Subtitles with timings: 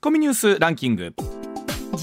[0.00, 1.12] コミニュースランキング。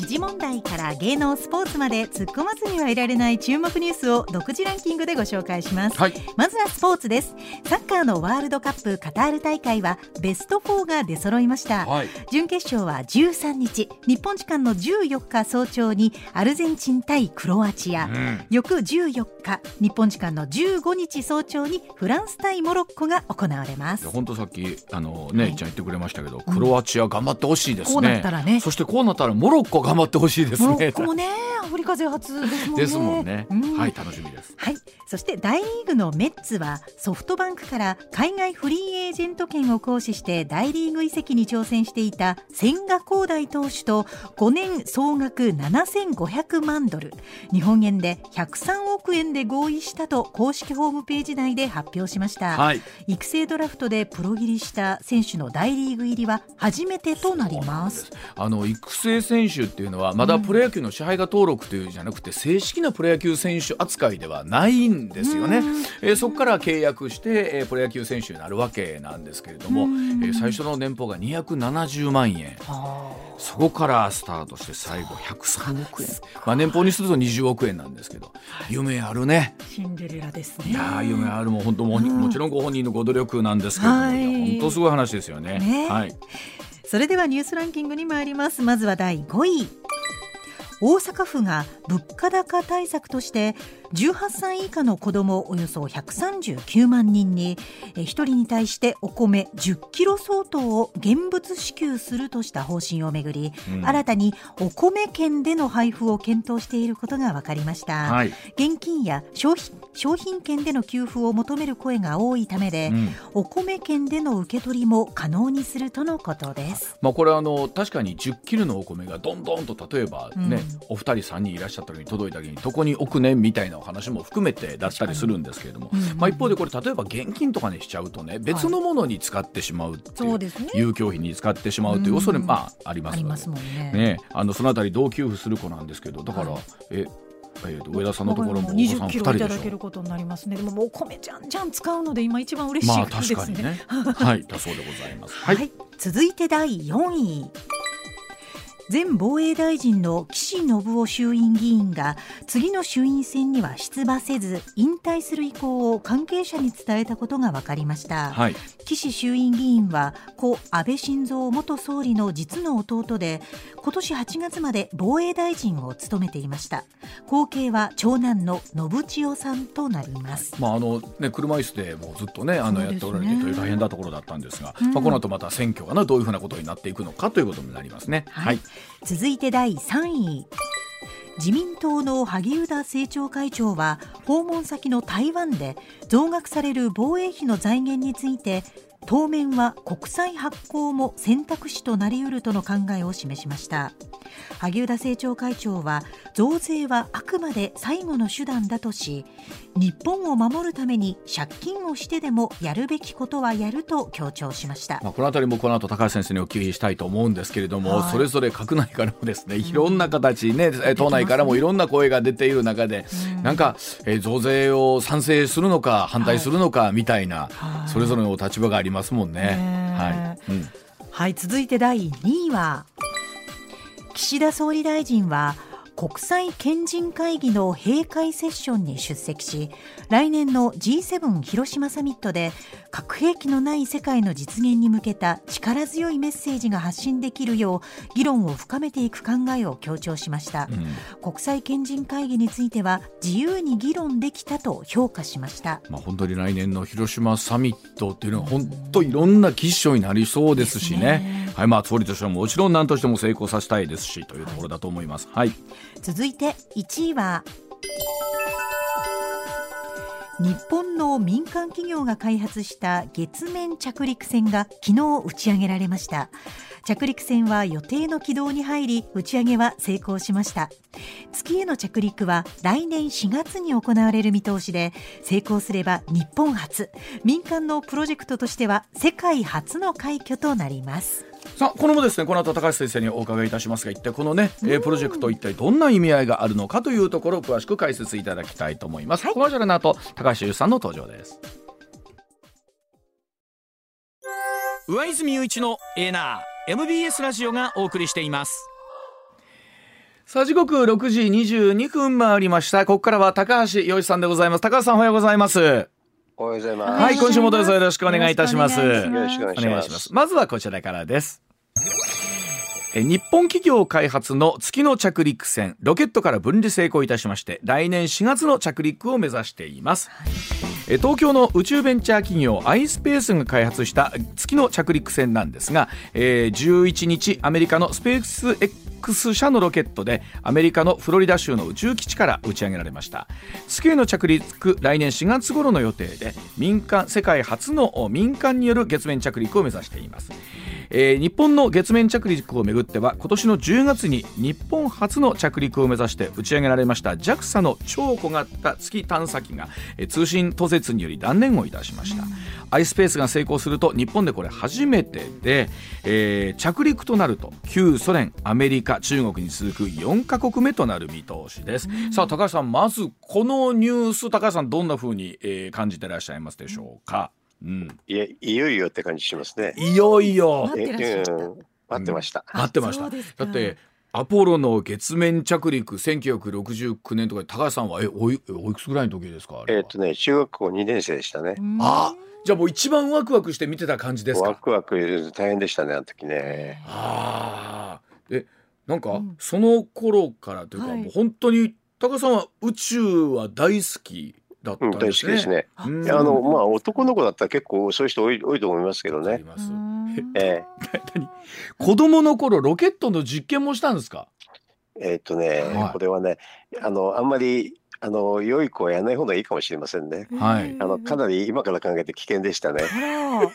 [0.05, 6.13] 時事問題から芸能スポーツまで突っ込まずにはいられない注目ニュースを独自ランキングでご紹介します、はい。
[6.37, 7.35] まずはスポーツです。
[7.63, 12.09] サッカーのワールドカップカタール大会はベスト4が出揃いました、はい。
[12.31, 13.89] 準決勝は13日。
[14.05, 18.45] 日本時間の14日早朝にアルゼンチン対クロアチア、うん。
[18.51, 19.59] 翌14日。
[19.81, 24.07] 日本時間の15日早朝にフランス対モロッコが行われます。
[24.07, 27.93] 本当さっきあのね、ちゃん言ってくれましたけど、クロアチア頑張ってほしいですね。
[27.95, 28.59] こうなったらね。
[28.59, 30.67] そしてこうなったらモロッコ頑張ってほしいですね。
[30.67, 31.27] モロッコもね
[31.63, 32.41] アフリカ勢初
[32.75, 33.47] ですもんねんね。
[33.49, 34.53] うんはい楽しみです。
[34.57, 34.75] はい、
[35.07, 44.03] そして大リーグのメッツはソフトバンクから海外フリーエージェント権を行使して大リーグ移籍に挑戦していた千賀滉大投手と
[44.37, 47.11] 5年総額7500万ドル
[47.51, 52.81] 日本円で103億円で合意したと公式ホームページ内で発表しました、はい。
[53.07, 65.61] 育成ドラフトでプロ入りした選手の大リーグ入りは初めてとなりますあの育成選手っていうのはまだプロ野球の支配下登録というじゃなくて正式なプロ野球選手扱いではないんですよね。
[66.01, 72.57] えーそこから契約して、えープロ野球選手になるわけなんですけれども、えー最初の年俸が270万円。
[73.37, 76.09] そこからスタートして最後103億円、
[76.45, 78.31] まあ、年俸にすると20億円なんですけど
[78.69, 79.55] 夢あるね。
[79.69, 80.71] シンデレラですね。
[80.71, 81.51] いやー夢ある。
[81.51, 84.51] もん本当も,、もちろんご本人のご努力なんですけども、はい。
[84.51, 85.59] 本当すごい話ですよね。
[85.59, 85.87] ね。
[85.89, 86.15] はい、
[86.87, 88.61] それではニュースランキングに参ります。
[88.61, 89.67] まずは第5位。
[90.81, 93.55] 大阪府が物価高対策として
[93.93, 97.57] 18歳以下の子どもおよそ139万人に
[97.95, 103.85] 1人に対してお米10キロ相当を現物支給するとした方針をめぐり、うん。
[103.85, 108.33] 新たにお米券での配布を検討していることが分かりました、はい。
[108.57, 113.09] 現金や商品商品券での給付を求める声が多いためで、うん。
[113.33, 116.97] お米券での受け取りも可能にするとのことです。
[117.01, 120.79] まあ、これはあの確かに10キロのお米がどんどんと例えばね、うん。
[120.89, 132.45] お二人3人いらっしゃった時に届いた時にどこに置くねみたいなお話も含めてだったりするんですけれども、まあ、一方でこれ例えば現金とかにしちゃうとね別のものに使ってしまうっていう、そうですね遊興費に使ってしまうという恐れ、うん。
[132.45, 133.91] まあ、ありますのでね。
[133.93, 136.61] ね、あのそのあたりどう給付する子なんですけどだから、はい。
[136.91, 140.57] ええーと上田さんのところも二さん2十キロいただけることになりますね。
[140.57, 143.29] でももうお米じゃんじゃん使うので今一番嬉しいまあです。
[143.29, 143.35] ね。
[143.35, 143.81] 確かにね。
[143.87, 144.43] はい。
[144.43, 145.35] だそうでございます。
[145.35, 145.65] ははい。
[145.65, 147.49] い、続いて第4位。
[148.91, 158.31] 前防衛大臣の岸信夫衆院議員が次の衆院選には出馬せず引退する意向を関係者に伝えたことが分かりました。
[158.31, 158.55] はい。
[158.85, 163.41] 岸衆院議員は故安倍晋三元総理の実の弟で
[163.75, 166.83] 今年8月まで防衛大臣を務めていました。
[167.27, 170.53] 後継は長男の信千代さんとなります。
[170.59, 174.93] まああのね、車椅子でもうずっとねあのやっておられてという大変なところだったんですが、うん。
[174.93, 178.25] まあ、この後また選挙がなどういうふうなことになっていくのかということになりますね。
[178.29, 178.59] はい、
[179.03, 180.47] 続いて第3位。
[181.37, 185.75] 自民党の萩生田政調会長は訪問先の台湾で
[186.07, 188.63] 増額される防衛費の財源について
[189.05, 193.91] 当面は国債発行も選択肢となりうるとの考えを示しました。
[194.59, 199.25] 萩生田政調会長は増税はあくまで最後の手段だとし
[199.75, 204.99] 日本を守るために借金をしてでもやるべきことはやると強調しました。
[205.03, 208.11] まあ、この辺りもこの後高橋先生にお聞きしたいと思うんですけれども、はい。
[208.11, 213.05] それぞれ閣内からもですねいろんな形ね、え党内からもいろんな声が出ている中で、
[213.43, 213.75] なんか、
[214.05, 217.89] えー増税を賛成するのか反対するのかみたいな、はい。
[217.89, 219.41] それぞれのお立場がありますもんね。
[219.41, 220.51] ねはい。
[220.51, 220.69] うん。
[221.11, 222.85] はい続いて第2位は
[224.15, 225.55] 岸田総理大臣は
[225.95, 229.69] 国際賢人会議の閉会セッションに出席し
[230.09, 232.51] 来年の G7 広島サミットで
[232.91, 240.69] 核兵器のない世界の実現に向けた力強いメッセージが発信できるよう議論を深めていく考えを強調しました、
[241.21, 245.81] 国際賢人会議については自由に議論できたと評価しました。
[245.89, 251.05] まあ、本当に来年の広島サミットっていうのは本当いろんな吉祥になりそうですしね。
[251.05, 251.53] ね。
[251.55, 251.67] はい。
[251.67, 255.27] まあ、総理としてはもちろん何としても成功させたいですしというところだと思います。
[255.31, 255.51] はい、
[256.01, 257.43] 続いて1位は
[260.39, 266.29] 日本の民間企業が開発した月面着陸船が昨日打ち上げられました。
[266.85, 270.69] 着陸船は予定の軌道に入り打ち上げは成功しました。
[271.31, 274.91] 月への着陸は来年4月に行われる見通しで
[275.23, 276.89] 成功すれば日本初。
[277.23, 281.25] 民間のプロジェクトとしては世界初の快挙となります。
[281.57, 289.33] さあこの後ですねこの後高橋先生にお伺いいたしますが一体このね、えープロジェクト一体どんな意味合いがあるのかというところを詳しく解説いただきたいと思います、はい。
[289.33, 291.39] コマーシャルの後高橋優さんの登場です。
[294.87, 298.69] 上泉雄一のエナー MBS ラジオがお送りしています。
[300.25, 302.85] さあ時刻6時22分回りました。
[302.85, 304.61] ここからは高橋洋一さんでございます。
[304.61, 305.94] 高橋さんおはようございます
[306.37, 307.03] おはようございます。
[307.03, 308.79] はい今週もどうぞよろしくお願いいたします。
[308.79, 309.65] よろしくお願いします。
[309.65, 310.13] お願いします。
[310.13, 311.41] まずはこちらからです。
[312.97, 320.09] え日本企業開発の月の着陸船ロケットから分離成功いたしまして来年4月の着陸を目指しています、
[320.87, 333.27] え東京の宇宙ベンチャー企業 iSpace が開発した月の着陸船なんですが、えー11日アメリカのスペース X 社のロケットでアメリカのフロリダ州の宇宙基地から打ち上げられました。
[333.67, 340.31] 月への着陸来年4月頃の予定で民間世界初の民間による月面着陸を目指しています。
[340.89, 352.23] えー日本の月面着陸をめぐっては今年の10月に日本初の着陸を目指して打ち上げられました JAXA の超小型月探査機が、えー通信途絶により断念をいたしました、
[352.71, 355.69] iSpace が成功すると日本でこれ初めてで、
[356.03, 367.44] えー着陸となると旧ソ連アメリカ中国に続く4カ国目となる見通しです、さあ高橋さんまずこのニュース高橋さんどんな風に、えー感じてらっしゃいますでしょうか、うん、
[368.07, 369.73] いや、いよいよって感じしますね。
[369.77, 370.67] いよいよ。
[370.67, 372.45] 待ってました。
[372.53, 373.09] 待ってました。
[373.09, 373.77] だって
[374.11, 379.61] アポロの月面着陸1969年とかで高橋さんはえおいおいくつぐらいの時ですか？
[379.61, 379.79] あれは。
[379.81, 381.55] えっとね、中学校2年生でしたね。
[381.79, 382.15] あ
[382.45, 384.49] じゃあもう一番ワクワクして見てた感じですか？
[384.49, 386.81] ワクワク大変でしたね、あの時ね。
[386.85, 388.45] ああえ
[388.87, 389.35] なんか、うん。
[389.39, 390.97] その頃からというか、はい。
[390.99, 394.35] もう本当に高橋さんは宇宙は大好き
[394.65, 395.31] だったうんん、大好ですね。
[395.31, 395.67] きですね。
[396.11, 399.43] あの、まあ、男の子だったら結構そういう人多い多いと思いますけどね。
[400.35, 400.63] え
[401.15, 401.29] 何？
[401.77, 404.27] 子供の頃ロケットの実験もしたんですか？
[404.99, 406.37] ええっとね、はいこれはね、
[406.81, 410.27] あの、あんまり、あの、良い子はやらない方がいいかもしれませんね。
[410.37, 412.81] はいあの、かなり今から考えて危険でしたね。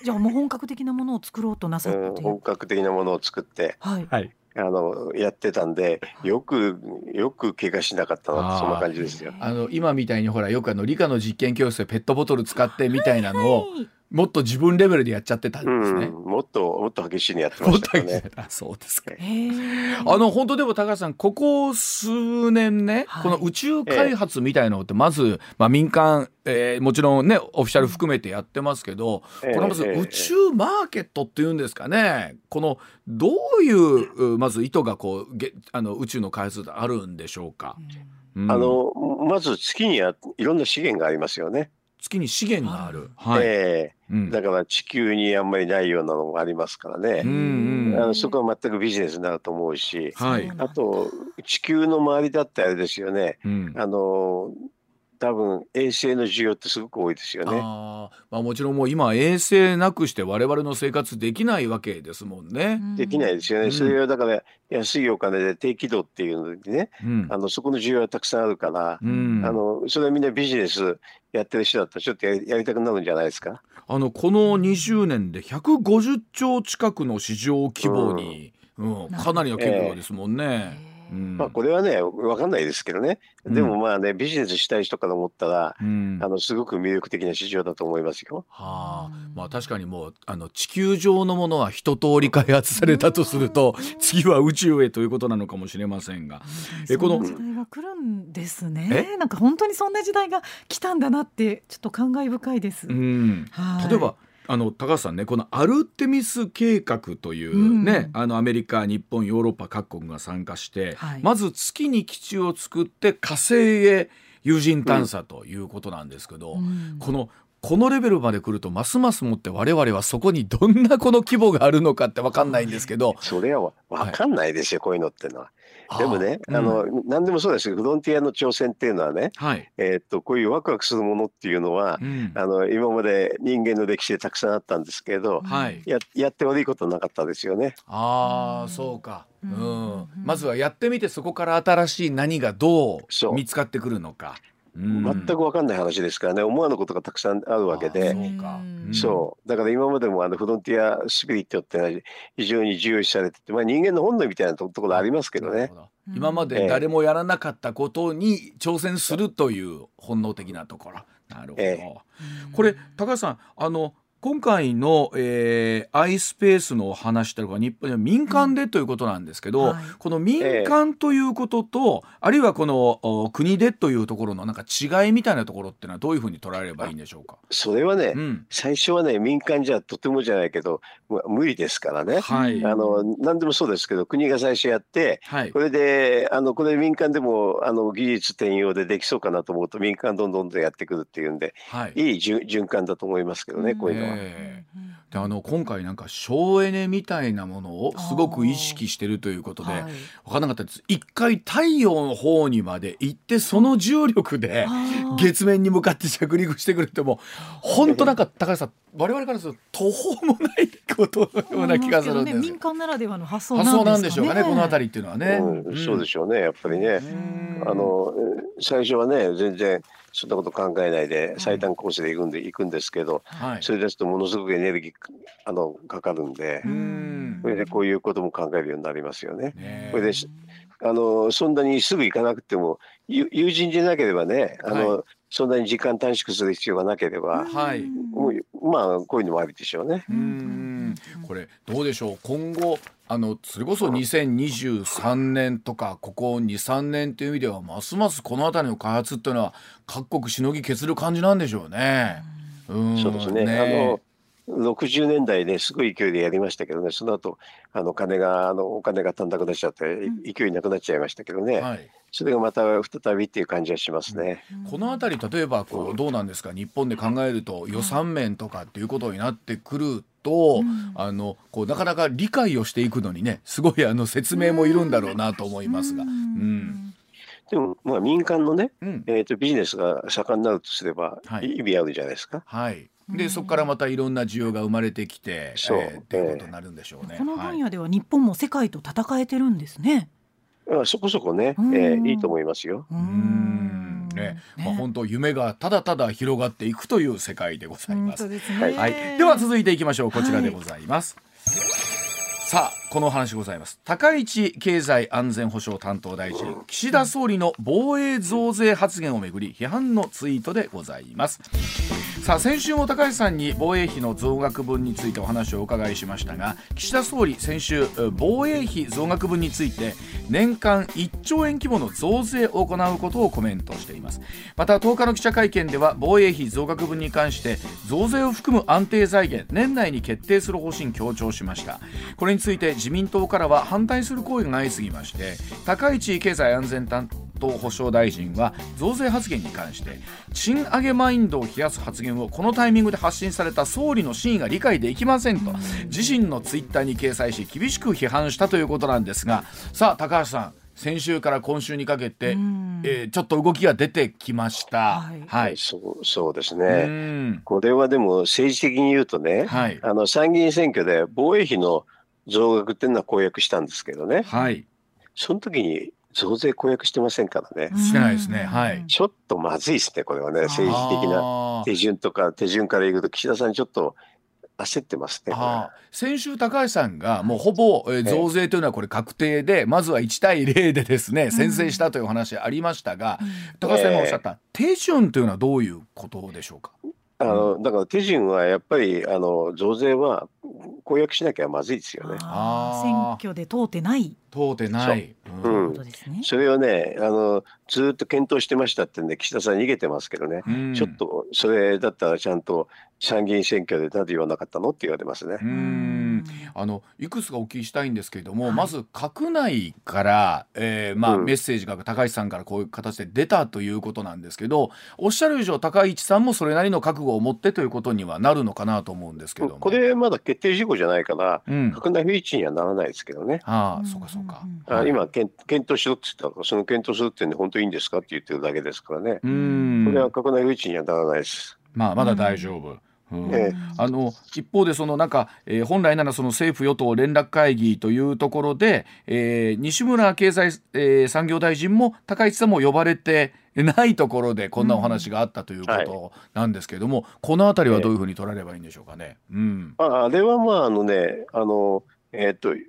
[0.03, 4.31] じゃあもう本格的なものを作ろうとなさうん、って、本格的なものを作って、はいはい。
[4.57, 6.81] あの、やってたんで、 よく、
[7.13, 9.33] よく怪我しなかったな、そんな感じですよ。
[9.41, 16.07] あの今みたいにほらよくあの理科の実験教室でペットボトル使ってみたいなのをはいもっと自分レベルでやっちゃってたんうですね。
[16.07, 18.25] ん、もっと、もっと激しいにやってまもっとしたよね。
[18.35, 19.13] あそうですか。
[19.13, 33.29] あの本当でも高橋さんここ数年ね、はいこの宇宙開発みたいなのってまず、まあ、民間、えーもちろんねオフィシャル含めてやってますけど、ええこれまずええ宇宙マーケットっていうんですかねこのど
[33.61, 37.77] ういううまず意図がこうげあの宇宙の開発であるんでしょうか。
[38.37, 38.93] うんあの、
[39.29, 41.71] まず月にはいろんな資源がありますよね。
[42.01, 43.11] 月に資源がある。
[43.17, 43.43] はい。
[43.45, 47.23] えうんえだから地球にあんまりないようなのもありますからね。
[47.25, 51.11] うんうんあのそこは全くビジネスになると思うし、はいあと
[51.45, 53.39] 地球の周りだってあれですよね。
[53.45, 54.53] うんあの
[55.21, 57.51] 多分衛星の需要ってすごく多いですよね。
[57.63, 62.81] あーまあ、もちろんもう今衛星なくして我々の生活できないわけですもんね。
[62.97, 63.67] できないですよね。
[63.67, 70.99] うんそれはだから安いお金で低軌道っていうのでね、うんあのそこの需要はたくさんあるから、うんあのそれはみんなビジネス
[71.33, 73.63] やってる人だったらちょっとやりやりたくなるんじゃないですか？
[73.87, 80.90] あのこの20年で150兆近くの市場規模に、うんかなりの規模ですもんね。
[81.11, 81.37] うん。
[81.37, 83.19] まあこれはねわかんないですけどね。
[83.45, 86.19] でもまあねビジネスしたい人から思ったら、うん。
[86.23, 88.45] あのすごく魅力的な市場だと思いますよ。
[88.49, 96.43] はあ、まあ確かにもうあの地球上のものは一通り開発されたとすると次は宇宙へということなのかもしれませんが。
[96.89, 98.89] ええここのの時代が来るんですね。
[99.15, 99.17] え？
[99.17, 103.89] なんか本当にそんな時代が来たんだなってちょっと感慨深いです、うん、はい。
[103.89, 104.15] 例えば
[104.53, 111.21] あの高橋さんねこのアルテミス計画というね、あのアメリカ日本ヨーロッパ各国が参加して、はい。
[111.23, 114.11] まず月に基地を作って火星へ
[114.43, 116.97] 有人探査ということなんですけど、うん。
[116.99, 117.29] この
[117.61, 125.53] このレベルまで来るとますますもって我々はそこにどんなこの規模があるのかって分かんないんですけど、それはわわかんないですよ、こういうのってのは。
[125.99, 132.33] でもね、あーあの、何でもそうですけど、フロンティアの挑戦っていうのはね、はい、えーっと、こういうワクワクするものっていうのはう、ん。
[132.37, 137.75] あの、今まで人間の歴史でたくさんあったんですけれど、はい、や、やって悪いことなかったですよね。
[137.87, 139.53] ああそうか、ううん。
[140.03, 140.09] ん。
[140.25, 143.35] まずはやってみてそこから新しい何がどう。
[143.35, 144.37] 見つかってくるのか。
[144.77, 145.05] うん。
[145.05, 148.61] 全くわかんない話ですからね、思わぬことがたくさんあるわけあで、そうか。
[148.63, 148.95] うん。
[148.95, 149.49] そう。
[149.49, 152.03] だから今までもあのフロンティアスピリットっていうのは
[152.37, 155.73] 非常に重要視されてて、まあ人間の本能みたいなとところありますけどね。
[156.15, 161.01] 今まで誰もやらなかったことに挑戦するという本能的なところ。
[161.29, 161.63] なるほど。
[161.63, 161.95] え
[162.53, 177.37] これ高橋さんあの今回の、えー、アイスペースの話というのは日本では民間でということなんですけど、うんはいこの民間ということと、あるいはこのお国でというところのなんか違いみたいなところっていうのはどういうふうに捉えればいいんでしょうか？
[177.51, 182.21] それはね、うん、最初はね、民間じゃとてもじゃないけど、ま無理ですからね。
[182.21, 191.93] はい、あの何でもそうですけど、国が最初やって、はいこ、れで、あのこれ民間でもあの技術転用でできそうかなと思うと、民間どんどんどんやってくるっていうんで、はい。
[191.95, 194.10] いい循循環だと思いますけどね、こういうのは。
[194.17, 194.81] ええ。
[195.11, 199.83] であの今回なんか省エネみたいなものをすごく意識してるということではい。
[199.83, 200.85] 分からなかったです。
[200.87, 204.67] 一回太陽の方にまで行ってその重力で
[205.19, 207.19] 月面に向かって着陸してくるってもう
[207.61, 213.85] 本当なんか高橋さん我々からすると途方もないことのような気がするんですね、民間ならではの発想なんですかね。
[213.85, 215.39] なんでしょうかねこの辺りっていうのはね。
[215.41, 216.87] うん、そうでしょうね、やっぱりね。
[216.87, 217.69] うん。
[217.69, 218.15] あの
[218.61, 223.63] 最初はね、全然そんなこと考えないで、最短コースで行くんで行くんですけど、はい。
[223.63, 224.93] それですとものすごくエネルギー
[225.45, 227.39] あのかかるんでう、ん。
[227.43, 229.53] それでこういうことも考えるようになりますよね。
[229.57, 230.29] ねこれでし
[230.83, 237.83] あのそんなにすぐ行かなくても、友友人でなければね、あの、はそんなに時間短縮する必要がなければ、はい。
[237.83, 240.05] もうまあこういうのもありでしょうね。
[240.11, 240.95] うん
[241.27, 242.19] これどうでしょう？
[242.23, 249.55] 今後あのそれこそ2023年とかここ23年という意味ではますますこの辺りの開発っていうのは
[249.87, 252.23] 各国しのぎ削る感じなんでしょうね。
[252.69, 252.99] うん。
[253.01, 253.59] そうですね。
[253.59, 254.01] あの
[254.49, 257.39] 60年代ですごい勢いでやりましたけどね、その後
[257.73, 259.85] あの金があのお金が足んなくなっちゃって、
[260.25, 264.45] い勢いなくなっちゃいましたけどね、はい、それがまた再びっていう感じはしますね。
[264.71, 266.53] この辺り例えばこうどうなんですか？
[266.53, 270.63] 日本で考えると予算面とかっていうことになってくると、
[270.95, 276.03] あのこうなかなか理解をしていくのにねすごいあの説明もいるんだろうなと思いますが。
[276.03, 276.95] うん。
[277.51, 279.05] でも、まあ、民間のね、うん。
[279.09, 281.57] えー、とビジネスが盛んになるとすれば、はい。
[281.57, 282.45] 意味あるじゃないですか。
[282.47, 285.79] はい、でそこからまたいろんな需要が生まれてきて、そう。
[285.79, 287.17] えーっていうことになるんでしょうね。
[287.19, 287.57] このはい。
[287.57, 290.11] 分野では日本も世界と戦えてるんですね。
[290.71, 292.87] まあ、そこそこね、えうんーいいと思いますよ。
[292.91, 298.29] うんね、まあ本当夢がただただ広がっていくという世界でござい本ます。
[298.29, 298.73] すね。
[298.77, 300.11] はい、では続いていきましょう。
[300.11, 301.17] こちらでございます。
[302.51, 311.41] さあこのお話でございます高市経済安全保障担当大臣岸田総理の防衛増税発言をめぐり批判のツイートでございます
[312.23, 319.95] さあ先週も高橋さんに防衛費の増額分についてお話をお伺いしましたが岸田総理先週防衛費増額分について
[320.29, 324.21] 年間1兆円規模の増税を行うことをコメントしています。
[324.55, 327.59] また10日の記者会見では防衛費増額分に関して
[327.89, 331.81] 増税を含む安定財源年内に決定する方針強調しました。
[332.17, 339.99] これについて自民党からは反対する声が相次ぎまして高市経済安全担当保障大臣は増税発言に関して
[340.35, 345.53] 賃上げマインドを冷やす発言をこのタイミングで発信された総理の真意が理解できませんと
[345.87, 355.01] 自身のツイッターに掲載し厳しく批判したということなんですがさあ高橋さん先週から今週にかけて、えーちょっと動きが出てきました。
[355.01, 355.57] はいはい。
[355.59, 356.87] そうそうですうね。
[357.33, 359.79] んこれはでも政治的に言うとね、はい。
[359.83, 361.85] あの参議院選挙で防衛費の
[362.29, 364.65] 増額っていうのは公約したんですけどね、はい。
[365.15, 368.45] その時に増税公約してませんからね、してないですね。
[368.45, 368.85] はい。
[368.89, 373.95] ちょっとまずいですね、これはね、政治的な手順とか手順からいくと、岸田さん、ちょっと
[374.59, 375.35] 焦ってますね。
[375.93, 383.19] 先週高橋さんがもうほぼ、えー増税というのはこれ確定でまずは1対0でですね先制したというお話ありましたが、
[383.59, 386.73] 高橋さんがおっしゃった手順というのはどういうことでしょうか？
[387.23, 390.27] あのだから手順はやっぱりあの増税は
[390.85, 392.19] 公約しなきゃまずいですよね。
[392.19, 394.17] 選挙で通ってない。
[394.33, 395.15] 通ってない。
[395.43, 395.53] そう。
[395.53, 395.69] うん。
[395.73, 396.21] ことですね。
[396.23, 400.75] それをねあの、ずーっと検討してましたってんで、岸田さん逃げてますけどね、うん。
[400.75, 405.37] ちょっとそれだったらちゃんと参議院選挙でなぜ言わなかったのって言われますね。
[405.43, 405.45] う。
[405.45, 406.10] ん
[406.55, 419.57] あのいくつかお聞きしたいんですけれども、はいまず閣内から、えーまあうんメッセージが高市さんからこういう形で出たということなんですけどおっしゃる以上高市さんもそれなりの覚悟を持ってということにはなるのかなと思うんですけども。
[419.57, 423.41] これまだ決定事項じゃないから、うん、閣内不一致にはならないですけどね。
[423.45, 424.43] ああそうかそうか。
[424.67, 429.21] あ今検、検討しろって言ったら、その検討するってんで、本当にいいんですかって言ってるだけですからね。
[429.23, 431.59] うんこれは閣内不一致にはならないです。
[431.75, 432.79] まあまだ大丈夫。
[433.13, 433.35] うん。
[433.35, 433.55] ええ。
[433.79, 449.19] あの一方でそのなんか、えー本来ならその政府与党連絡会議というところで、えー西村経済、えー産業大臣も高市さんも呼ばれてないところでこんなお話があったということなんですけれども、このあたりはどういうふうに取られればいいんでしょうかね。
[449.33, 452.67] うん、まあ、あれはまあ、あのね、あの、えーっと、い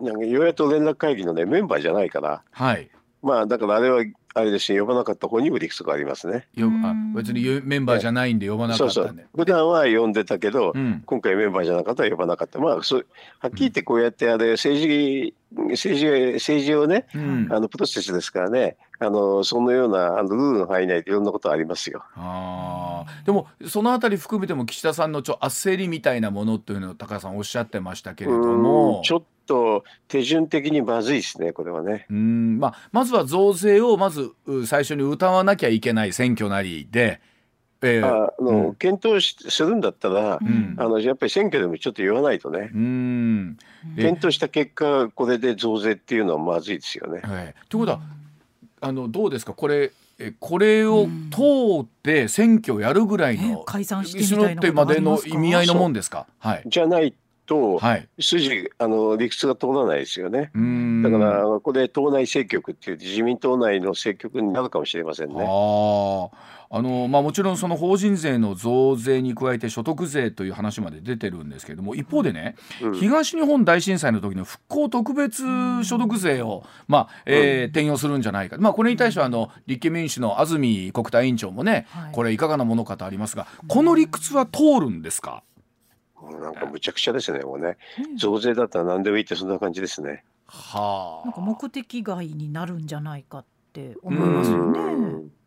[0.00, 2.90] なんか与野党連絡会議のね、メンバーじゃないから、はい、
[3.22, 4.02] まあ、だからあれは
[4.34, 6.46] あれですね呼ばなかった方にも理屈がありますね。
[6.54, 9.26] よあうん別にメンバーじゃないんで呼ばなかそうそうったんで。
[9.34, 12.58] 普段は呼んでたけど、うん今回メンバーじゃなかったら呼ばなかった。
[12.58, 13.06] まあそう
[13.40, 15.34] はっきり言ってこうやってあれ政治
[15.70, 22.04] 政治政治をねうんあのプロセスですからねあのそのようなあのルールの範囲内でいろんなことありますよ。
[22.16, 32.06] あーでもそのあたり含めても岸田さんのちょ焦りみたいなものっていうのを高橋さんおっしゃってましたけれどもうんちょっと手順的にまずいですねこれはね。
[32.10, 37.22] うんまあ、まずは増税をまずう最初に歌わなきゃいけない選挙なりで、
[37.80, 42.70] えーああの、うん検討しするんだったら、んあのやっぱり選挙でもちょっと言わないとね。
[42.74, 43.56] うん
[43.96, 47.22] で検討した結果これで増税っていうのはまずいですよね。
[47.24, 48.00] えーということは
[48.80, 49.52] あのどうですか？
[49.52, 51.40] これえこれを通
[51.82, 55.34] って選挙やるぐらいの、ね解散してみたいなまでのありますか？
[55.34, 56.26] 意味合いのもんですか？
[56.38, 56.62] はい。
[56.66, 57.14] じゃない
[57.46, 58.08] と、はい。
[58.20, 60.50] 筋あの理屈が通らないですよね。
[60.54, 61.02] うん。
[61.02, 65.34] だからこれ党内政局っていう自民党内の政局になるかもしれませんね。
[65.40, 66.28] あ
[66.72, 72.94] ああのまあ、もちろんその法人税の増税に加えて所得税という話まで出てるんですけれども一方でね、うん。
[72.94, 75.42] 東日本大震災の時の復興特別
[75.82, 82.12] 所得税を、まあえー転用するんじゃないか、まあ、これに対してはあの立憲民主の安住国対委員長もね、はい。
[82.12, 85.42] これいかがなものかとありますがこの理屈は通るんですか、
[86.40, 87.78] なんかむちゃくちゃですね、もうね。
[88.16, 90.24] 増税だったら何でもいいってそんな感じですね。
[90.46, 95.39] はなんか目的外になるんじゃないかって思いますよね。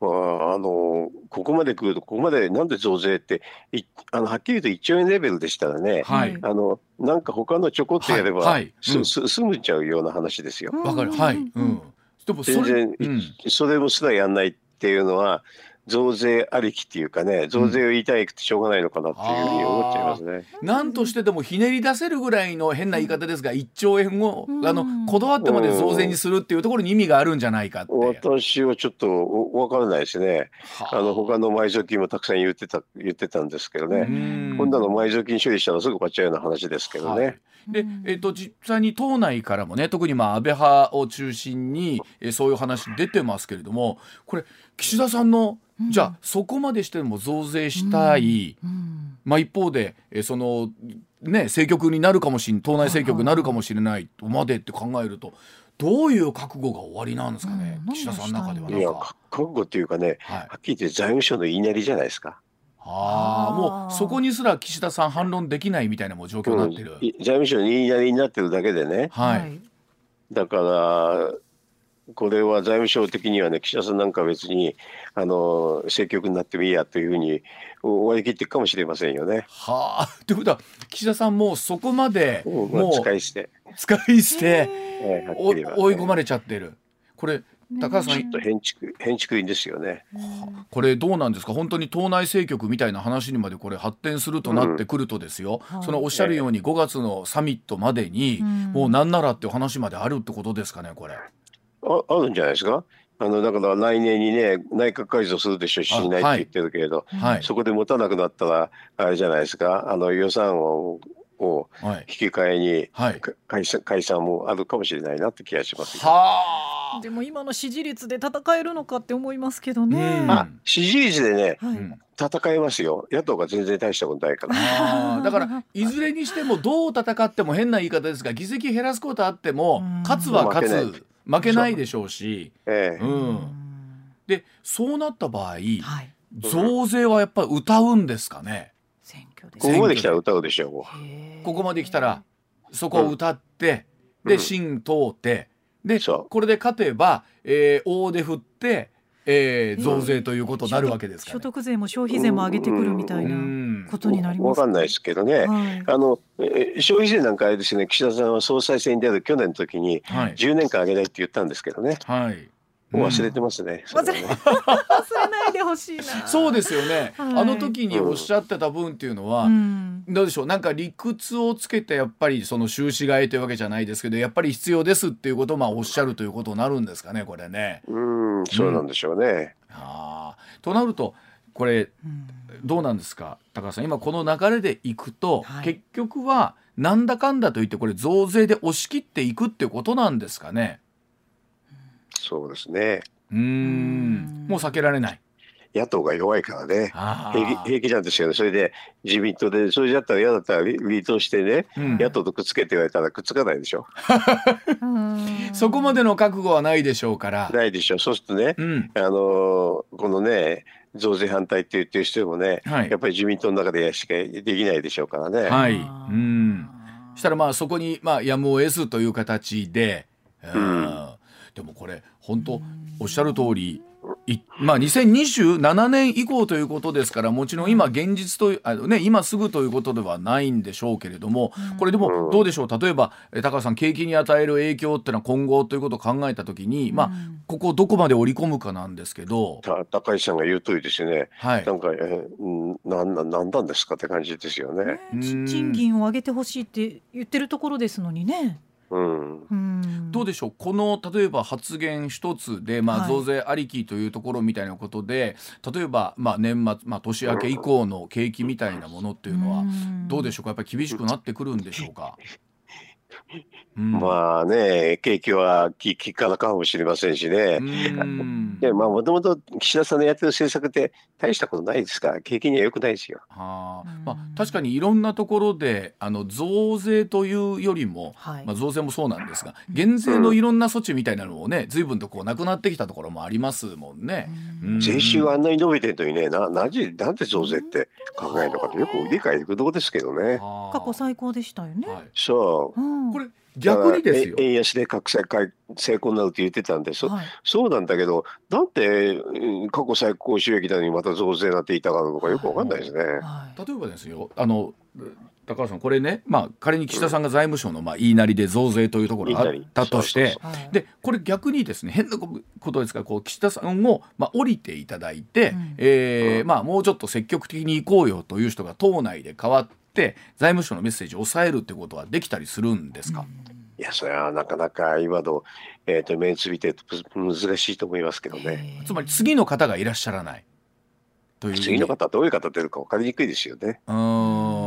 [0.00, 6.36] うんまあ、あのここまで来ると、ここまでなんで増税って、いあのはっきり言うと1兆円レベルでしたらね、はい。
[6.42, 8.46] あのなんか他のちょこっとやれば、はい。
[8.46, 8.74] はい。
[8.80, 9.04] すうん。
[9.06, 10.72] す済むちゃうような話ですよ。
[10.84, 11.12] わかる。
[11.12, 11.82] はい、うん、
[12.26, 13.22] でもそれ全然、うん。
[13.48, 15.42] それもすらやんないっていうのは、
[15.86, 20.44] 増税ありきっていうかね、増税を言いたいくてしょうがないのかなっていうふうに思っちゃいますね。
[20.62, 27.92] 何としてでもひねり出せるぐらいの変な言い方ですが1兆円をうんあのこだわってまで増税にするっていうところに意味があるんじゃないかって。
[27.92, 30.50] 私はちょっとわからないですね。
[30.90, 34.06] あの他の埋蔵金もたくさん言ってた言ってたんですけどね。
[34.08, 37.24] うんこんなの埋蔵金処理したらすぐ終わっちゃうような話ですけどね。
[37.24, 44.44] はいでえっと実際に党内からもね特にまあ安倍派を中心にえそういう話出てますけれどもこれ
[44.76, 45.58] 岸田さんの、
[45.90, 49.18] じゃあそこまでしても増税したい、うん。
[49.24, 50.70] まあ、一方でえその
[51.22, 55.32] ね政局になるかもしれない党内政局になるかもしれないとまでって考えると
[55.78, 57.92] どういう覚悟が終わりなんですかね、うん。
[57.92, 58.86] 岸田さんの中ではいなんか。
[58.86, 60.38] やか覚悟っていうかね、はい。
[60.38, 62.40] はっきり言って財務省の言いなりじゃないですか。
[62.88, 66.92] ああもうそこにすら岸田さん反論できないみたいなもう状況になってる。
[67.00, 69.08] うんい財務省の言いなりになってるだけでね。
[69.10, 69.58] はい、
[70.32, 71.34] だから
[72.14, 74.76] これは財務省的にはね岸田さんなんか別に
[75.14, 77.42] あの政局になってもいいやというふうに
[77.82, 79.46] 割り切っていくかもしれませんよね。
[79.48, 85.54] はあということは岸田さんもうそこまでうんまあもう使い捨て、使い捨てえ追
[85.92, 86.74] い込まれちゃってる。
[87.16, 87.42] これ
[87.80, 90.04] 高橋さんちょっと変築変築員ですよね。
[90.70, 91.52] これどうなんですか？
[91.52, 101.14] 本当に党内政局みたいな話にまでこれ発展するとなってくるとですよ、はいそのおっしゃるように5月のサミットまでにうんもうなんならっていう話まであるってことですかねこれ。
[101.14, 102.84] ああるんじゃないですか？
[103.18, 109.90] あのだから来年にね内閣改造するでしょしあないって言ってるけれど、はいそこで持たなくなったらあれじゃないですか？
[109.90, 111.00] あの予算を
[111.38, 113.20] をはい引き換えにはい。
[113.20, 115.98] か解散解散もあるかもしれないなって気がします。
[115.98, 116.75] はあ。
[117.02, 120.20] でも今の支持率で戦えるのかって思いますけどね。
[120.22, 121.76] うんあ支持率でねはい。
[121.76, 121.98] うん。
[122.18, 123.06] 戦えますよ。
[123.12, 125.22] 野党が全然大したことないから。
[125.22, 130.02] だからいずれにしてもどう戦っても変な言い方ですが議席減らすことあってもうん。
[130.02, 130.92] 勝つは勝負けない。
[130.92, 132.52] つ負けないでしょうし。
[132.66, 133.04] ええ。
[133.04, 133.38] うん。
[134.26, 135.62] でそうなった場合はい。
[136.38, 138.72] 増税はやっぱり歌うんですかね？
[139.02, 141.44] 選挙でここまで来たら歌うでしょう。
[141.44, 142.22] ここまで来たら
[142.72, 143.86] そこを歌って、
[144.24, 144.30] うん。
[144.30, 145.48] で新通って
[145.86, 148.90] でこれで勝てば、えー、大で振って、
[149.24, 153.86] えー増税ということになるわけですから、所得税も消費税も上げてくるみたいなうん。
[153.90, 155.46] ことになりますわかんないですけどね。
[155.46, 155.82] はい。
[155.86, 157.86] あのえー消費税なんかあれですね。
[157.86, 160.34] 岸田さんは総裁選に出る去年の時にはい。
[160.34, 161.98] 10年間上げないって言ったんですけどね。
[162.04, 162.48] はい
[162.92, 163.82] もう忘れてますね。
[163.86, 166.04] それはね忘れないでほしいな。
[166.28, 170.04] そうですよね、はいあの時におっしゃってた分っていうのは、うん。
[170.08, 177.82] どうでしょうなんか理屈をつけてやっぱりその収支替えというわけじゃないですけどやっぱり必要ですっていうことをまあおっしゃるということになるんですかねこれね。
[177.88, 177.98] う
[178.42, 179.56] んそうなんでしょうね。
[179.70, 181.14] あーとなると
[181.52, 182.28] これうん
[182.64, 183.84] どうなんですか高橋さん？
[183.84, 190.78] 今この流れでいくと、はい結局はなんだかんだと言ってこれ増税で押し切っていくってことなんですかね？
[192.22, 193.02] そうですね。
[193.32, 193.42] うーんう
[194.44, 195.20] んもう避けられない。
[195.74, 196.90] 野党が弱いからね
[197.34, 198.72] 平気平気なんですよねそれで
[199.04, 203.86] 自民党でそれだったら嫌だったら離離党してね、うん野党とくっつけって言われたらくっつかないでしょ
[205.52, 207.50] そこまでの覚悟はないでしょうから。
[207.52, 208.90] ないでしょそうするとね、うん。
[208.94, 209.12] あのー
[209.96, 215.42] このね増税反対って言ってる人もね、はいやっぱり自民党の中でしかできないでしょうからね。
[215.42, 215.74] はい。
[215.74, 216.68] うん。
[217.16, 220.06] したらまあそこにまあやむを得ずという形で、
[220.54, 221.08] うん
[221.56, 222.60] でもこれ本当
[223.00, 223.82] おっしゃる通り。
[224.28, 232.80] いまあ、2027年以降ということですからもちろん今現実とあの、ね、今すぐということではないんでしょうけれどもこれでもどうでしょう？
[232.80, 237.10] 例えばえ高橋さん景気に与える影響っていうのは今後ということを考えた時に、まあ、
[237.48, 241.28] ここをどこまで織り込むかなんですけど、た高市さんが言う通りですよね。
[241.32, 245.00] はいな、んか、えーうんなんなんなんなんですかって感じですよね。
[245.14, 248.60] うん賃金を上げてほしいって言ってるところですのにね。
[248.90, 249.46] うん。
[249.46, 250.12] うん。
[250.12, 250.54] どうでしょう？
[250.56, 253.08] この例えば発言一つで、まあ、はい。
[253.08, 255.36] 増税ありきというところみたいなことで、
[255.72, 260.08] 例えば、まあ、年末、まあ、年明け以降の景気みたいなものっていうのはん。
[260.08, 260.50] どうでしょうか？
[260.50, 262.16] やっぱり厳しくなってくるんでしょうか？
[263.76, 267.58] うんまあね、景気はききからかもしれませんしね。
[267.60, 273.20] うんでまあもともと岸田さんのやってる政策って大したことないですから、景気には良くないですよ。
[273.28, 284.30] はあうんまあ、確かにいろんなところであの増税というよりも、はいまあ、増税もそうなんですが減税のいろんな措置みたいなのもね随分とこうなくなってきたところもありますもんね。
[284.62, 290.36] うん税収があんなに伸びてるのにね、ななぜなんで増税って考えるのかってよく理解不能ですけどね。
[290.36, 291.88] はあ過去最高でしたよね。
[291.88, 292.80] はいそう。
[292.80, 293.25] うんこれ
[293.56, 294.36] 逆にですよ。
[294.38, 297.26] 円安で格差改成功になるって言ってたんで、そはい。
[297.44, 303.02] そうなんだけど、なんでうん過去最高収益なのにまた増税なんて言いたがるのかよくわかんないですね。
[303.02, 303.66] はい。
[303.66, 304.74] 例えばですよあの
[305.46, 310.36] 高橋さんこれね、まあ、仮に岸田さんが財務省のまあ言いなりで増税というところがあったとして
[310.72, 315.74] でこれ逆にですね変なことですからこう岸田さんを、まあ、降りていただいて、うん。
[315.78, 323.24] えーまあ、もうちょっと積極的に行こうよという人が党内で変わって財務省のメッセージを抑えるってことはできたりするんですか、
[323.78, 325.44] いや、それはなかなか今の、
[325.86, 326.84] えー、とメンツ見てると
[327.14, 328.82] 難しいと思いますけどね。
[328.86, 330.44] つまり次の方がいらっしゃらない
[331.38, 333.80] という次の方、どういう方出るか分かりにくいですよね。
[333.86, 334.65] うーん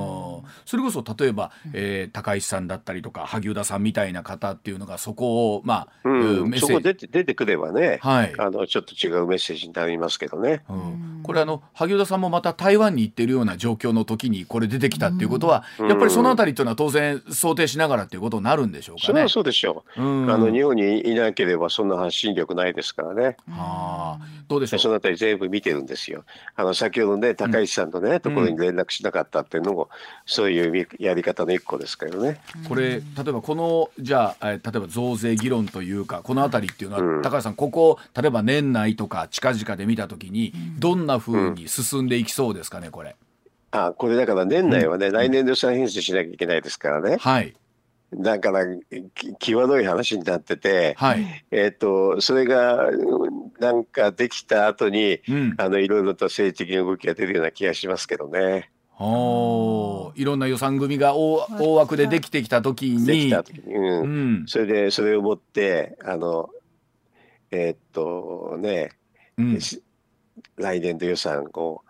[0.66, 6.68] それこそ例えば、えー高石さんだったりとか萩生田さんみたいな方っていうのがそこをまあ、うん、メッセージ。
[6.68, 8.34] そこ出て出てくればね、はい。
[8.38, 10.64] あのちょっと違うメッセージになりますけどね。
[10.70, 15.88] うん、これあの萩生田さんもまた台湾に行ってるような状況の時にこれ出てきたっていうことは、うん。
[15.90, 19.06] やっぱりそのあたりっていうのは当然想定しながらっていうことになるんでしょうかね。
[19.08, 19.30] それは。
[19.30, 20.02] そうでしょう。
[20.02, 20.32] うん。
[20.32, 23.38] あの日本にいなければそんな発信力ないですからね。
[23.50, 24.26] はあ。
[24.48, 24.80] どうでしょう？
[24.80, 26.24] そのあたり全部見てるんですよ。
[26.56, 29.90] あの先ほどね、高市さんのね、ところに連絡しなかったっていうのも、
[30.26, 32.42] そういうやり方の一個ですけどね。
[32.68, 43.16] これ例えばこのじゃあ、えー例えば増税議論というかこのあたりっていうのは、うん高橋さんここ例えば年内とか近々で見た時にどんな風に進んでいきそうですかねこれ？
[43.72, 47.18] あこれだから年内はね、来年度予算編成しなきゃいけないですからね。
[47.20, 47.54] はい
[48.12, 48.66] だから、
[49.14, 51.46] き際どい話になってて、はい。
[51.52, 55.54] えっ、と、それが、うんなんかできた後に、うん。
[55.58, 58.72] あの、いろいろと政治的な動きが出るような気がしますけどね。
[59.00, 63.06] おーいろんな予算組が大大枠でできてきた時に。
[63.06, 63.74] できた時に。
[63.74, 64.06] うんう
[64.44, 64.46] ん。
[64.48, 66.50] それで、それをもって、あの、
[67.52, 68.92] えーっとね、
[69.38, 69.62] うん。
[69.62, 69.82] し
[70.58, 71.82] 来年度予算を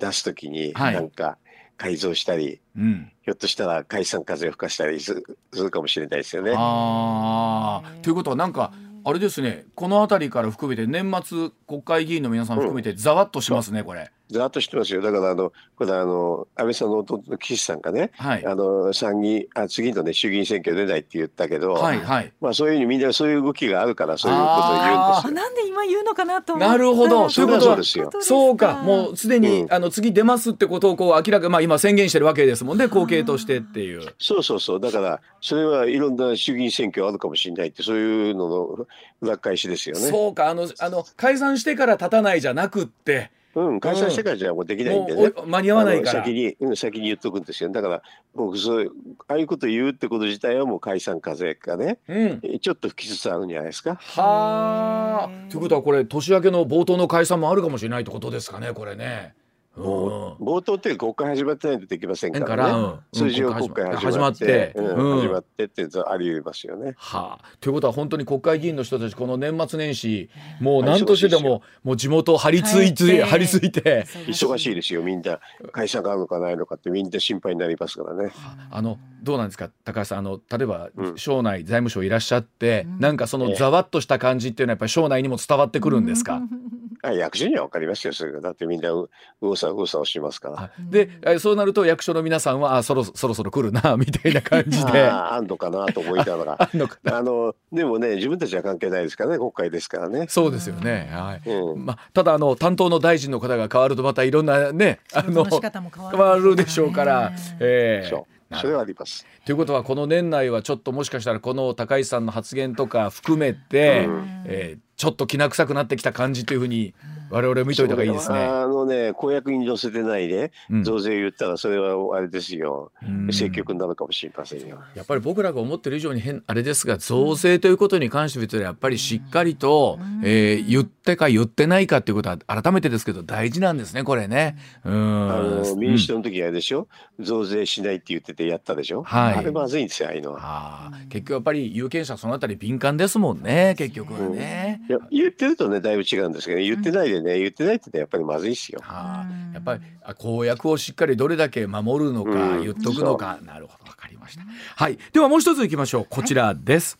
[0.00, 1.38] 出すときに、はいなんか
[1.76, 3.12] 改造したり、うん。
[3.22, 6.52] ひょっとしたら解散風を吹かしたりするするかもしれないですよね。
[6.56, 8.02] ああ。
[8.02, 8.72] ということはなんか
[9.04, 14.10] あれですねこの辺りから含めて年末国会議員の皆さん含めてざわっとしますねこれ。
[14.30, 15.00] ざーっとしてますよ。
[15.02, 18.46] だから、あの、これあの、安倍さんの弟の岸さんがね、はい。
[18.46, 22.32] あの、参議あ、次のね、衆議院選挙出ないって言ったけど、はいはい。
[22.40, 25.34] まあそういうふうにみんなそういう動きがあるから、そういうことを言うんあですよ。
[25.34, 34.02] なんで今言うのかなと思ったなるほどそういうことですよそうかもうすでに、うんあの次出ますってことをこう明らかまあ今宣言してるわけですもんね後継としてっていう。
[34.18, 34.80] そうそうそう。
[34.80, 38.86] だから、それはいろんな衆議院選挙あるかもしれないって、そういうのの
[39.20, 40.08] 裏返しですよね。
[40.08, 45.32] そうかあのあの解散してから立たないじゃなくってうん、解散してからじゃもうできないんもでね。
[45.46, 47.70] 間に合わないから先に、うん、先に言っとくんですよ。
[47.70, 48.02] だから、
[48.34, 48.90] 僕そういう、
[49.28, 53.94] ああいうこと言うってこと自体はもう解散風がね、うんえちょっと吹きつつあるんじゃないですか。
[53.94, 59.34] はあということはこれ年明けの冒頭の解散もあるかもしれないってことですかねこれね。
[59.76, 62.50] もう冒頭って国会始まってないとできませんだかね。
[62.50, 66.94] かららうん通常国会始まって始まってってあり得ますよね。
[66.96, 74.06] はあ、ということは本当に国会議員の人たちこの年末年始もう何としてでももう地元を張り付いて、はい張り付いて。
[74.26, 75.40] 忙しいですよ、みんな。
[75.72, 78.32] 会社があるのかないのかってみんな心配になりますからね。
[78.70, 78.80] あ。
[78.82, 79.70] のどうなんですか？
[79.84, 81.18] 高橋さんあの例えばうん。
[81.18, 83.00] 省内財務省いらっしゃって、うん。
[83.00, 86.40] なんかそのざわっとした感じっていうのはやっぱり省内にも伝わってくるんですか、
[87.06, 88.40] あ役所には分かりますよ、それが。
[88.40, 90.60] だってみんなう右往左右往左往しますから。
[90.60, 95.04] あでえそうなると役所の皆さんはあそろそろそろ来るな みたいな感じで。
[95.06, 96.56] ああ、あんのかなと思いながら。
[96.58, 100.26] あんのかあのでもね、自分たちは関係ないですからね、国会ですからね。
[100.28, 101.08] そうですよね。
[101.12, 101.50] はい。
[101.50, 101.84] うん。
[101.84, 108.08] まあ、ただあの担当の大臣の方が変わるとまたいろんなねあのの仕方も変わる変わるでしょうから、ねええ。
[108.08, 109.26] そう、それはあります。
[109.44, 114.42] ということはこの年内はちょっともしかしたらこの高市さんの発言とか含めて、うん。
[114.46, 116.94] えーちょっときな臭くなってきた感じというふうに
[117.30, 118.44] 我々見といた方がいいですね。
[118.44, 120.84] あのね、公約に載せてないね、うん。
[120.84, 123.26] 増税言ったら、それはあれですよ、うん。
[123.26, 124.78] 政局になるかもしれませんよ。
[124.94, 134.56] やっぱり僕らが思ってる以上に変あれですが増税ということに関してはやっぱりしっかりと、えー言ってか言ってないかっていうことは改めてですけど大事なんですねこれね。
[134.84, 135.32] うん。
[135.32, 136.88] あの民主うん党の時あれでしょ、
[137.20, 139.34] 増税しないって言っててやったでしょ、はい。
[139.36, 140.92] あれまずいんですよ、ああいうのは。
[141.08, 144.82] 結局やっぱり有権者そのあたり敏感ですもんね結局はね。
[144.88, 148.80] いや言ってるとね、だいぶ違うんですけど、言ってないでね、言ってないってねやっぱりまずいですよ。
[148.82, 149.52] はあうん。
[149.52, 152.62] やっぱりあ公約をしっかりどれだけ守るのか、うん。
[152.62, 153.38] 言っとくのか。
[153.42, 154.44] なるほどわかりました。
[154.76, 154.98] はい。
[155.12, 156.06] ではもう一ついきましょう。
[156.08, 156.98] こちらです。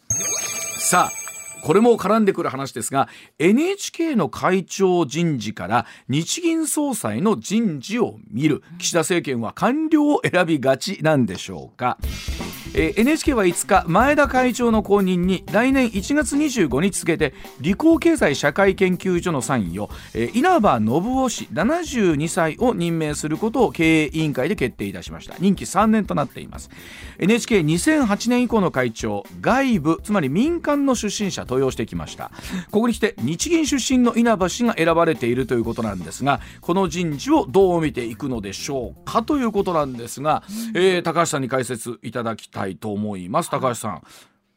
[0.78, 1.26] さあ
[1.62, 3.08] これも絡んでくる話ですが
[3.40, 8.62] NHK の会長人事から日銀総裁の人事を見る。
[8.78, 11.98] 岸田政権は官僚を選びがちなんでしょうか、
[12.74, 25.34] えー NHK は5日前田会長の後任に来年1月25日付で理工経済社会研究所の参与、えー稲葉信夫氏72歳を任命することを経営委員会で決定いたしました。
[25.38, 26.70] 任期3年となっています。
[27.18, 32.30] NHK2008 年以降の会長外部つまり民間の出身者登用してきました。
[32.70, 40.42] ここに来て日銀出身の稲葉氏が選ばれているということなんですがこの人事をどう見ていくのでしょうかということなんですが、
[40.74, 43.50] えー高橋さんに解説いただきたいと思います。
[43.50, 44.02] 高橋さん、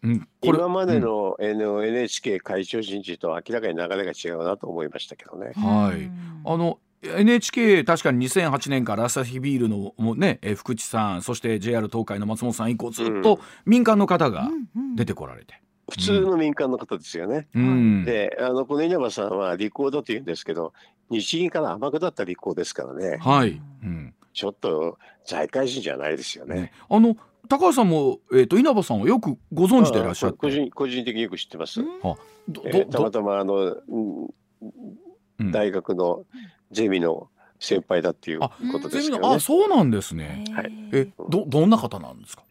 [0.03, 5.51] うん、これ今までの,、NHK 会長人事と明らかに流れが違うなと思いましたけどね。
[5.55, 6.09] はい。
[6.45, 14.49] あの NHK 確かに2008年からアサヒビールのもうねえー福地さんそして JR 東海の松本さん以降ずっと民間の方が
[14.95, 17.47] 出てこられて、普通の民間の方ですよね。
[17.53, 18.05] うん。
[18.05, 20.73] であのこの稲葉さんは利口だと言うんですけど
[21.09, 23.17] 日銀から天下だった利口ですからね。
[23.17, 24.13] はい、うん。
[24.33, 26.55] ちょっと財界人じゃないですよね。
[26.55, 31.81] ね、あの高橋さんも、えー、と稲葉さんはよくご存知でいらっしゃってあ個人個人的によく知ってます。
[32.03, 32.15] あ
[32.47, 36.25] どえーたまどたまあの、うんうん大学の
[36.71, 37.29] ゼミの
[37.61, 39.35] 先輩だっていうあことですけどね。
[39.35, 40.43] あそうなんですね。
[40.53, 42.43] はいえどどんな方なんですか？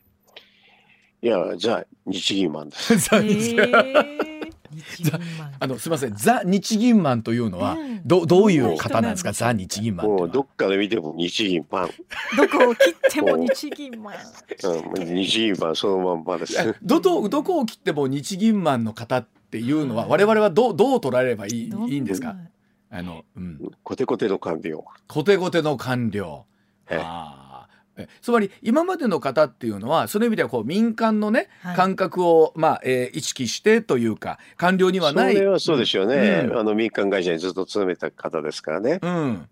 [1.20, 3.10] いやザ日銀マンです。
[5.60, 6.14] あのすみません。
[6.14, 8.00] ザ日銀マンというのはうん。
[8.04, 9.32] どどういう方なんですか？
[9.32, 11.88] ザ日銀マンもうどっかで見ても日銀マン、
[12.36, 14.14] どこを切っても日銀マン。
[14.96, 16.58] うん、日銀マンそのまんまです。
[16.58, 22.36] えどどどこを切っても日銀マンの方っていうのは我々はどうどう捉えればいいいいんですか？
[22.90, 23.58] あのうん。
[23.82, 24.84] コテコテの官僚。
[25.08, 26.46] コテコテの官僚。
[26.90, 27.00] ええ。
[27.02, 27.37] あーえ
[28.22, 35.34] つまり今までの方っていうのはその意味ではこう民間のね、はい感覚を、まあえー意識してというか官僚にはそない。
[35.34, 38.98] れはそうでしょうね、うんあの民間会社にずっと勤めた方ですからね。
[39.02, 39.48] うん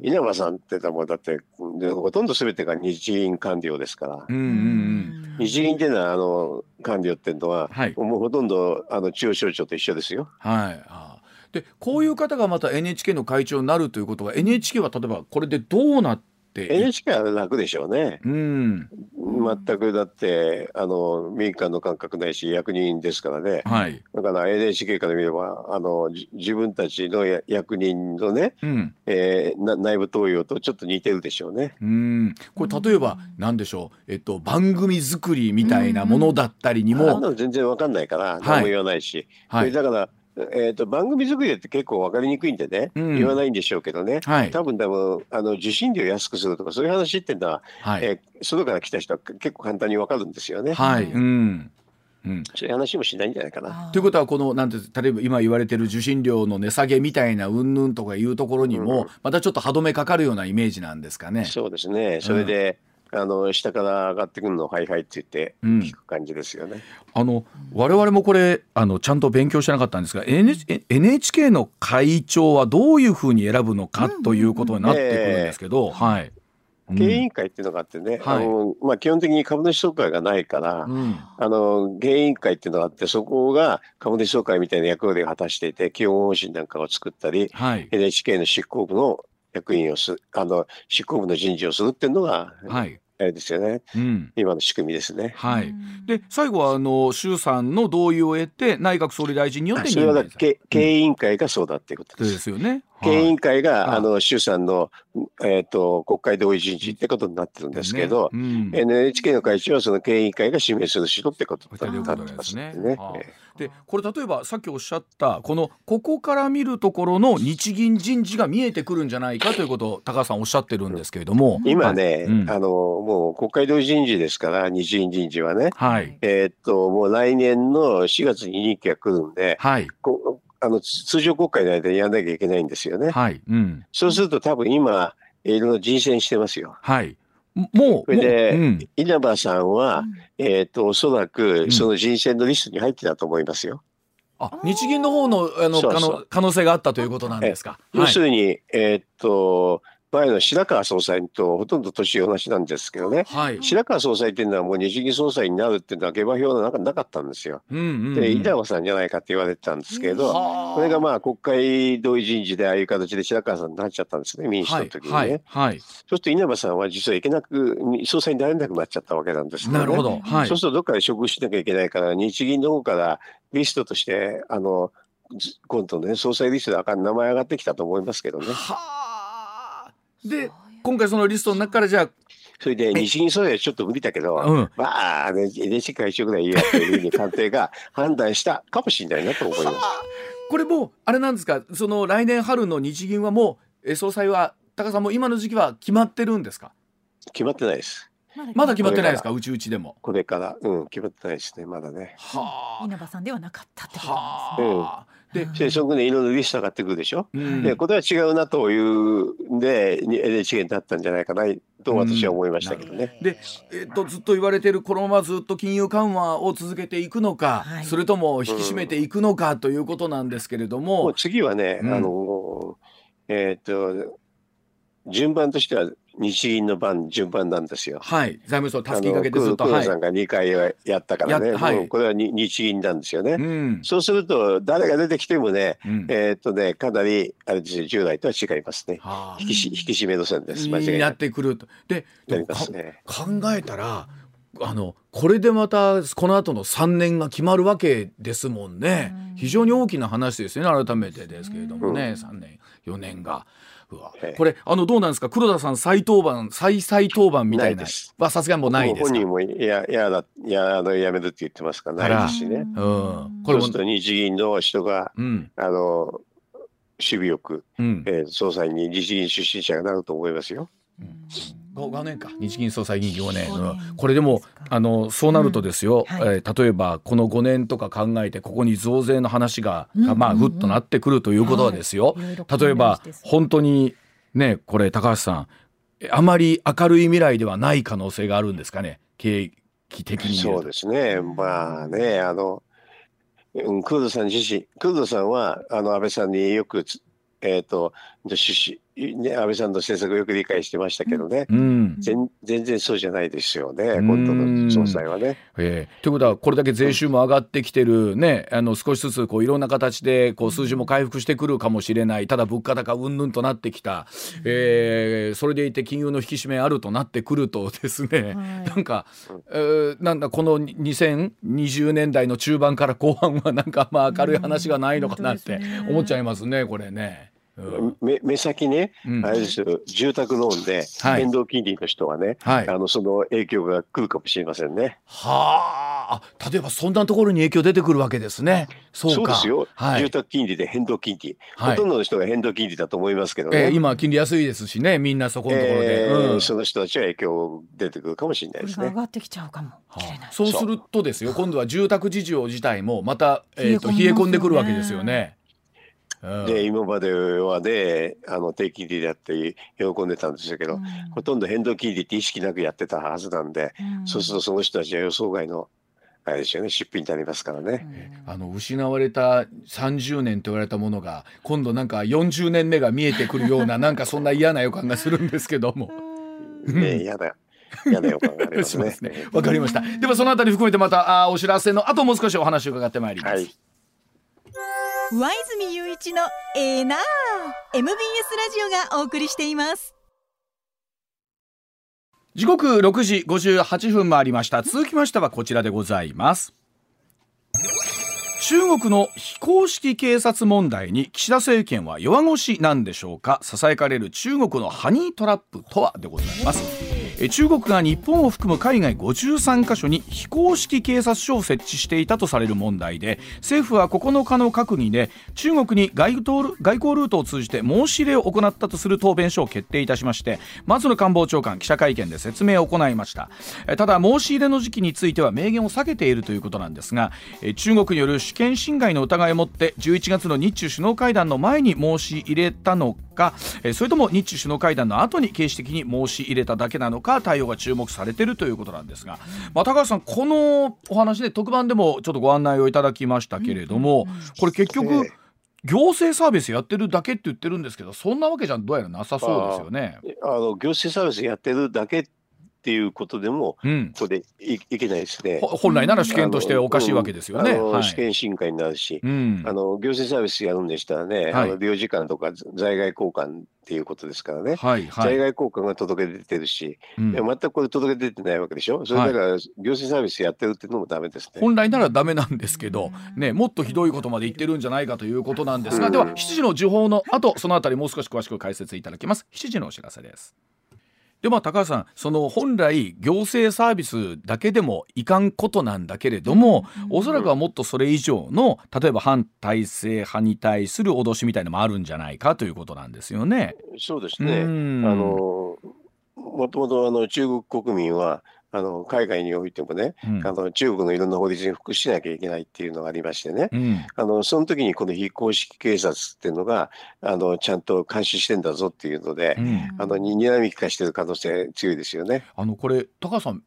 [0.00, 1.38] 稲葉さんって言ったらもうだって
[1.80, 4.24] でほとんど全てが日銀官僚ですから。
[4.28, 10.28] うんうんうん日銀っていうのはあの官僚っていうのは、はいもうほとんどあの中央省庁と一緒ですよ。
[10.38, 10.82] はい
[11.52, 18.20] でこういう方がまた NHK の会長になるということは NHK は例えばこれでどうなってい NHK は楽でしょうね。
[18.24, 18.88] うん。
[19.16, 23.62] 全くだってあの民間の感覚ないし役人ですからね。
[23.64, 24.02] はい。
[24.14, 28.94] だから NHK から見ればあのじ自分たちのや役人のね、うん。
[29.06, 31.74] えーな内部登用とちょっと似てるでしょうね。
[31.80, 32.34] うん。
[32.54, 38.40] これ例えば何でしょう、えっと、番組作りみたいなものだったりにあも、の全然わかんないからはい。
[38.42, 39.70] 何も言わないし、はい。
[39.70, 43.16] それだから、えー、と番組作りって結構わかりにくいんでね、うん。
[43.16, 44.50] 言わないんでしょうけどね、はい。
[44.50, 50.74] 多分多分あの受信料安くするとかそういう話っていうのは、はい、えー外から来た人は結構簡単にわかるんですよね。
[50.74, 51.70] はい、うん。
[52.24, 53.90] うん、そういう話もしないんじゃないかな。
[53.92, 59.08] ということはこのなんて例えば今言われてる受信料の値下げみたいな云々とかいうところにも、うん。
[59.22, 61.44] またちょっと歯止めかかるようなイメージなんですかね。
[61.44, 62.20] そうですね。
[62.20, 62.78] それで、
[63.14, 66.82] あの下から上がってくるのをはいはいって言ってうん聞く感じですよね。
[67.12, 76.26] あの我々もこれあのちゃんと勉強してなかったんですが NH NHK の会長はどういうふうに選ぶのかということになってくるんですけど、はい。
[76.26, 76.42] うん
[76.94, 87.88] 経営委員会っていうのがあってね、はいあのまあ、基本的に株主総会がないから、うんあの経営委員会っていうのがあってそこが株主総会みたいな役割を果たしていて基本方針なんかを作ったりはい。
[87.90, 89.20] NHK の執行部の
[89.52, 92.98] 役員をすあの執行部の人事をするっていうのが、はい。
[93.18, 95.32] あれですよねうん今の仕組みですね。
[95.36, 95.72] はい、
[96.06, 102.32] で最後はあの衆参の同意を得て内閣総理大臣によってそれは経経営委員会がそうだっていうことれです。
[102.32, 102.82] ですよね。
[103.02, 103.96] 経営委員会が、はい。
[103.98, 104.90] あの衆参の、
[105.42, 108.38] えー、と国会同意人事ってことになってるんですけど、ね
[108.82, 112.94] うん、NHK の会長はその経営委員会が指名する人ってことになってますですねね。
[112.96, 122.50] はあえでこれ例えばさっきおっしゃったこのここから見るところの日銀人事が見えてくるんじゃないかということを高橋さんおっしゃってるんですけれども、今ね、うん。
[122.50, 126.18] あのもう国会同意人事ですから日銀人事はね、はい。
[126.22, 129.88] えーっともう来年の4月に任期が来るんで、はい。
[130.00, 133.10] こあの通常国会の間にやらなきゃいけないんですよね。
[133.10, 133.40] はい。
[133.48, 133.84] うん。
[133.92, 136.76] そうすると多分今いろいろ人選してますよ。
[136.80, 137.16] はい。
[137.54, 138.88] もうそれでもううん。
[138.96, 140.04] 稲葉さんは、
[140.38, 143.82] えーっとおそらくその人選のリストに入ってたと思いますよ。
[144.38, 144.50] あ。
[144.62, 146.00] 日銀の方のあのそうそう。
[146.00, 147.78] 可能可能性があったということなんですか？
[147.92, 153.24] 要するるに、えーっと前の白川総裁とほとんど年同じなんですけどね。
[153.28, 157.62] はい、白川総裁っていうのはもう日銀総裁になるっていうのは下馬評の中なかったんですよ。
[157.70, 160.74] うんうんうん、で稲葉さんじゃないかって言われてたんですけど、はあ。
[160.74, 165.16] これがまあ国会同意人事でああいう形で白川さんになっちゃったんですね民主党の時にね。
[165.16, 165.28] はい。
[165.30, 165.42] はい。
[165.46, 170.46] はい、そうすると稲葉さんは実はいけなく総裁になれなくなっちゃったわけなんですね、なるほど、はい。
[170.46, 173.18] そうするとどっかで処遇しなきゃいけないから日銀の方から
[173.54, 174.92] リストとしてあの
[175.38, 178.46] ず今度ね総裁リストで赤名前上がってきたと思いますけどね。
[178.52, 179.01] はあ
[180.24, 180.50] で
[180.82, 182.08] 今回そのリストの中からじゃ
[182.60, 189.76] それで日銀総裁はちょっと無理だけど、あ、うん、まあ、ね、NHK 会長ぐらいいいやというふうに官邸が判断したかもしれないなと思います。
[190.48, 196.72] これもうあれなんですかその来年春の日銀はもうえ総裁は高さんも今の時期は決まってるんですか？
[197.32, 198.08] 決まってないです。
[198.54, 199.10] まだ決まってない。
[199.12, 199.30] ですか？
[199.30, 199.96] うちうちでも。
[200.00, 202.14] これから、うん、決まってないですね、まだね。
[202.18, 202.84] はあ。
[202.84, 207.26] 稲葉さんではなかったってことはあ、で、で、そこでいろいろリスト上がってくるでしょ。
[207.32, 211.44] うんで、これは違うなというんで、に NHK になったんじゃないかな
[211.82, 213.18] と私は思いましたけどね。
[213.22, 213.38] で、
[213.72, 222.78] えっとずっと言われてるこのままずっと金融緩和を続けていくのか、はいそれとも引き締めていくのかということなんですけれども、もう次はね、うんあの、
[223.28, 224.18] えっ、と、
[225.06, 228.00] 順番としては日銀の番、順番なんですよ。
[228.02, 233.32] はい財務省たあすきかけてずっとはい黒田さんが2回はやったからね、やはいこれはに日銀なんですよね。
[233.32, 238.98] うんそうすると、誰が出てきてもね、うんえっ、とね、かなり、あれですよ従来とは違いますね。
[239.00, 240.68] はあ引きし引き締め路線です。
[240.68, 241.16] 間違いになっ。
[241.22, 243.00] てくるとでなすね。
[243.04, 244.08] 考えたら
[244.60, 253.46] あのこれでまたこの後の3年が決まるわけですもんね、非常に大きな話ですよね改めてですけれどもね、3年4年が。
[254.36, 255.28] これあのどうなんですか？
[255.28, 257.84] 黒田さん再登板再再登板みたいな。
[258.18, 262.56] はさすがにもうないです本人もいやいやだいやあのやめるって言ってますからないですしね。
[262.58, 265.50] うん、これも日銀の人がうん。
[265.56, 266.20] あの
[266.98, 268.04] 守備よく、うん。
[268.06, 270.68] えー総裁に日銀出身者がなると思いますよ。
[271.74, 272.30] 5年か。
[272.38, 276.16] 日銀総裁任期5年、これでもあのそうなるとですよ、うん。
[276.16, 276.36] はい。
[276.36, 280.02] えー例えばこの5年とか考えてここに増税の話が、うん。
[280.04, 283.94] うんうんまあふっとなってくるということはですよ、はい例えば本当に
[284.34, 285.46] ねこれ高橋さん
[286.00, 289.00] えあまり明るい未来ではない可能性があるんですかね？
[289.16, 289.52] 景
[289.92, 291.20] 気的にそうですね。
[291.20, 292.62] まあね、あの、
[293.54, 297.00] うん、クードさん自身、クードさんは、あの、安倍さんによくつ、
[297.42, 297.92] えっ、と、
[298.24, 301.46] 趣旨、ね、安倍さんの政策をよく理解してましたけどね。
[301.48, 301.96] うん。
[301.98, 304.06] 全全然そうじゃないですよね、ん。
[304.06, 305.38] 今度の総裁はね。
[305.56, 312.26] えーということはこれだけ税収も上がってきてるねあの少しずつこういろんな形でこう数字も回復してくるかもしれない。
[312.26, 314.06] ただ物価高うんぬんとなってきた、
[314.44, 318.34] えーそれでいて金融の引き締めあるとなってくるとですね、はい。
[318.34, 319.06] なんか、
[319.52, 327.31] えーなんだこの2020年代の中盤から後半はなんかまあ明るい話がないのかなって思っちゃいますねこれね。
[327.56, 327.96] うん。
[328.00, 329.26] 目目先ね、うん。
[329.26, 331.22] あれですよ、住宅ローンではい。
[331.22, 332.68] 変動金利の人はね、はい。
[332.68, 334.98] あのその影響が来るかもしれませんね。
[335.04, 336.50] はあ。
[336.50, 338.68] 例えばそんなところに影響出てくるわけですね。
[338.92, 339.32] そうか。
[339.34, 340.02] ですよ、はい。
[340.02, 341.76] 住宅金利で変動金利、はい。
[341.76, 343.64] ほとんどの人が変動金利だと思いますけどね。
[343.64, 346.40] えー今金利安いですしねみんなそこのところで、えーうん。
[346.40, 348.86] その人たちは影響出てくるかもしれないですね。
[348.86, 348.92] 上。
[348.92, 350.28] がってきちゃうかもしれない。
[350.30, 355.36] そうするとですよ今度は住宅事情自体もまた、えー、と冷え冷え込んでくるわけですよね。
[356.22, 365.68] うんで今まではねあの低金利であって喜んでたんですけど、うんほとんど変動金利って意識なくやってたはずなんで、うんそうするとその人たちは予想外の
[366.24, 368.22] あれですよね出費になりますからね。
[368.26, 375.90] あの失われた30年と言われたものが今度なんか40年目が見えてくるような なんかそんな嫌な予感がするんですけども。
[376.66, 377.34] ね嫌だ
[377.84, 379.04] 嫌な予感がありますね します。
[379.04, 379.26] ね。
[379.32, 379.80] わかりました。
[379.80, 383.34] ではそのあたり含めてまたあお知らせの後もう少しお話を伺ってまいります。
[383.34, 383.50] はい。
[385.12, 386.22] 上泉雄一の
[386.56, 386.98] エーナー。
[387.74, 387.98] MBS ラ
[388.50, 389.94] ジオがお送りしています。
[392.34, 394.62] 時刻6時58分回りました。
[394.62, 396.54] 続きましてはこちらでございます。
[398.40, 403.38] 中国の非公式警察問題に岸田政権は弱腰なんでしょうか。
[403.42, 406.91] 囁かれる中国のハニートラップとはでございます。
[407.28, 423.30] 中国が日本を含む海外53カ所に非公式警察署を設置していたとされる問題で政府は9日の閣議で中国に外交ルートを通じて申し入れを行ったとする答弁書を決定いたしまして松野官房長官記者会見で説明を行いました。
[423.76, 427.12] ただ申し入れの時期については明言を避けているということなんですが
[427.56, 433.34] 中国による主権侵害の疑いをもって11月の日中首脳会談の前に申し入れたのか
[433.74, 439.18] それとも日中首脳会談の後に形式的に申し入れただけなのか対応が注目されているということなんですが、
[439.54, 444.06] まあ、高橋さん、このお話で特番でもちょっとご案内をいただきましたけれども、
[444.40, 445.10] これ結局、
[445.64, 449.98] 行政サービスやってるだけって言ってるんですけど、そんなわけじゃどうやらなさそうですよね。
[450.22, 452.08] あの行政サービスやってるだけ
[452.62, 455.40] っていうことでも、うん、これいいけないですね。
[455.42, 457.58] 本来なら主権としておかしいわけですよね。
[457.58, 471.40] はい、主権侵害になるし、うん、あの行政サービスやるんでしたらね、はい、あの領事館とか在外交換っていうことですからね、はいはい、在外交換が届け出てるし、うん、全くこれ届け出てないわけでしょ、それだから行政サービスやってるっていうのもだめですね。
[471.40, 479.26] 本来ならだめなんですけど、ね、もっとひどいことまで言ってるんじゃないかということなんですが、では7時の時報の後そのあたりもう少し詳しく解説いただきます。
[479.32, 480.36] 7時のお知らせです。
[481.22, 493.56] でまあ高橋さんその本来行政サービスだけでもいかんことなんだけれども、うん、おそらくはもっとそれ以上の例えば反体制派に対する脅しみたいなのもあるんじゃないかということなんですよね。
[493.78, 494.42] そうですね。
[494.42, 495.56] あの
[496.16, 498.22] もともとあの中国国民は
[498.52, 512.24] あの海外においてもね、うん、あの中国のいろんな法律に服しなきゃいけないっていうのがありましてね、うん、あのその時にこの非公式警察っていうのがあのちゃんと監視してんだぞっていうので、うん、あのにらみ利かしてる可能性強いですよね。
[512.36, 513.42] あのこれ高さん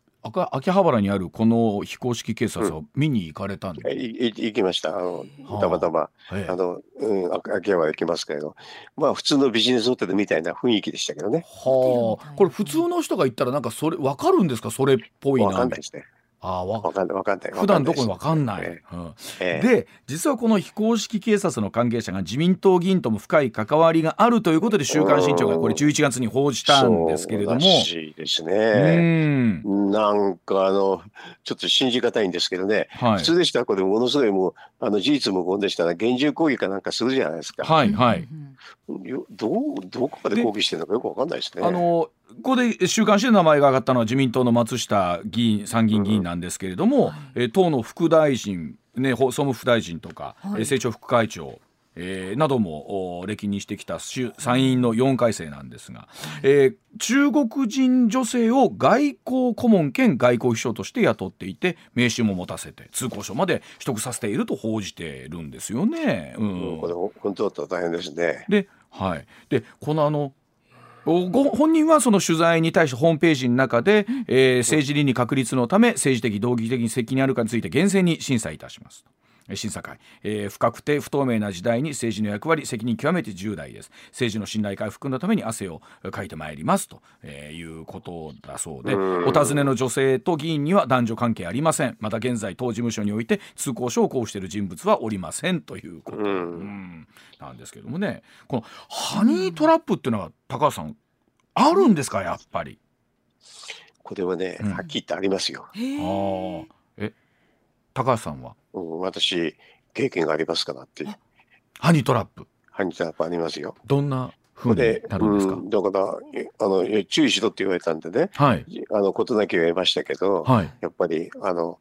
[0.52, 4.98] 秋葉原にあるこの非公式警察を見に行かれたんで、うん、行きました。
[4.98, 5.26] あの、
[5.62, 8.56] たまたま、あの、うん、秋葉原行きますけど。
[8.98, 11.46] まあ普通のビジネスホテルみたいな雰囲気でしたけどね。
[11.46, 12.34] はあ。
[12.36, 14.72] これ普通の人が行ったらなんかそれ分かるんですか？
[14.72, 16.06] それっぽいな分かんないですね
[16.48, 17.52] あわかんないわかんない。
[17.54, 19.14] 普段どこにわかんない、うん。
[19.40, 27.60] えー、で実はこの非公式警察の関係者が自民党議員とも深い関わりがあるということで「週刊新潮」がこれ11月に報じたんですけれども。
[27.60, 29.62] そうですね。
[29.64, 31.02] なんかあの
[31.44, 37.64] ちょっと信じがたいんですけどね、はい、普通でしたらこれものすごいもうあの事実無根でしたら厳重抗議かなんかするじゃないですか。
[37.64, 38.28] はいはい
[38.88, 41.64] どうどこまで抗議してるのかよくわかんないですね。
[41.64, 42.10] あの
[42.42, 51.60] ここで週刊誌で名前が挙がったのは自民党の松下議員参議院議員なんですけれども、うん、党の副大臣、ね、総務副大臣とか、はい、政調副会長
[51.96, 56.08] えー、なども歴任してきた参院の4回生なんですが、
[56.44, 66.36] えー、中国人女性を外交顧問兼外交秘書として雇っていて名刺も持たせて通行証まで取得させていると報じてるんですよね。
[66.38, 68.46] うん、これ本当だったら大変ですね。
[68.50, 70.34] で,、はい、でこのあの
[71.06, 79.06] ご本人はその取材に対してホームページの中で、えー、政治倫理確立のため政治的道義的に責任あるかについて厳正に審査いたします
[79.54, 83.92] 審査会、えー、不確定不透明な時代に政治の役割責任極めて重大です。
[84.08, 85.82] 政治の信頼回復のために汗を
[86.12, 88.96] かいてまいりますと、えー、いうことだそうで。
[88.96, 91.98] お尋ねの女性と議員には男女関係ありません。
[92.00, 97.08] また現在当事務所において通行証を交付している人物はおりませんということ、うん、
[97.40, 98.24] なんですけどもね。
[98.48, 100.96] このハニートラップっていうのは高橋さん
[101.54, 102.22] あるんですか？
[102.24, 102.80] やっぱり。
[104.04, 105.68] これはね、うん、はっきり言ってありますよ。
[107.96, 108.56] 高橋さんは？
[108.74, 109.56] うん、私
[109.94, 111.08] 経験がありますからって。
[111.80, 112.46] ハニートラップ。
[112.70, 113.74] ハニートラップありますよ。
[113.88, 116.20] どんなふうになるんですか、うん、だから
[116.60, 121.80] あの注意しろって言われたんでね、はい、あの事なきを得ましたけど、はい、やっぱりあの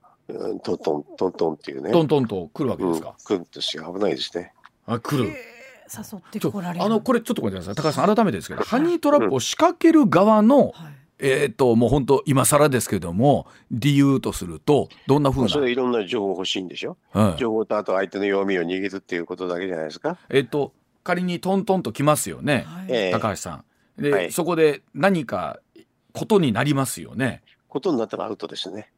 [0.63, 1.91] トントントントンっていうね。
[1.91, 3.93] トントンと来るわけですか、うん、来るんですよ。
[3.93, 4.53] 危ないですね。
[4.87, 5.31] あ来る。
[5.31, 6.85] 誘ってこられる。
[6.85, 7.75] あのこれちょっとごめんなさい。
[7.75, 20.19] 高橋さん改めてですけど、ハニートラップを仕掛ける側の、はいえっ、ー、ともう本当今更ですけども理由とするとどんなふうなそれいろんな情報欲しいんでしょ、はい、情報とあと相手の弱みを握るっていうことだけじゃないですか？
[20.29, 23.65] えっ、ー、と仮にトントンときますよね、はい、高橋さん。
[24.03, 25.61] で、はい、そこで何か
[26.13, 27.43] ことになりますよね。
[27.69, 28.91] ことになったらアウトですね。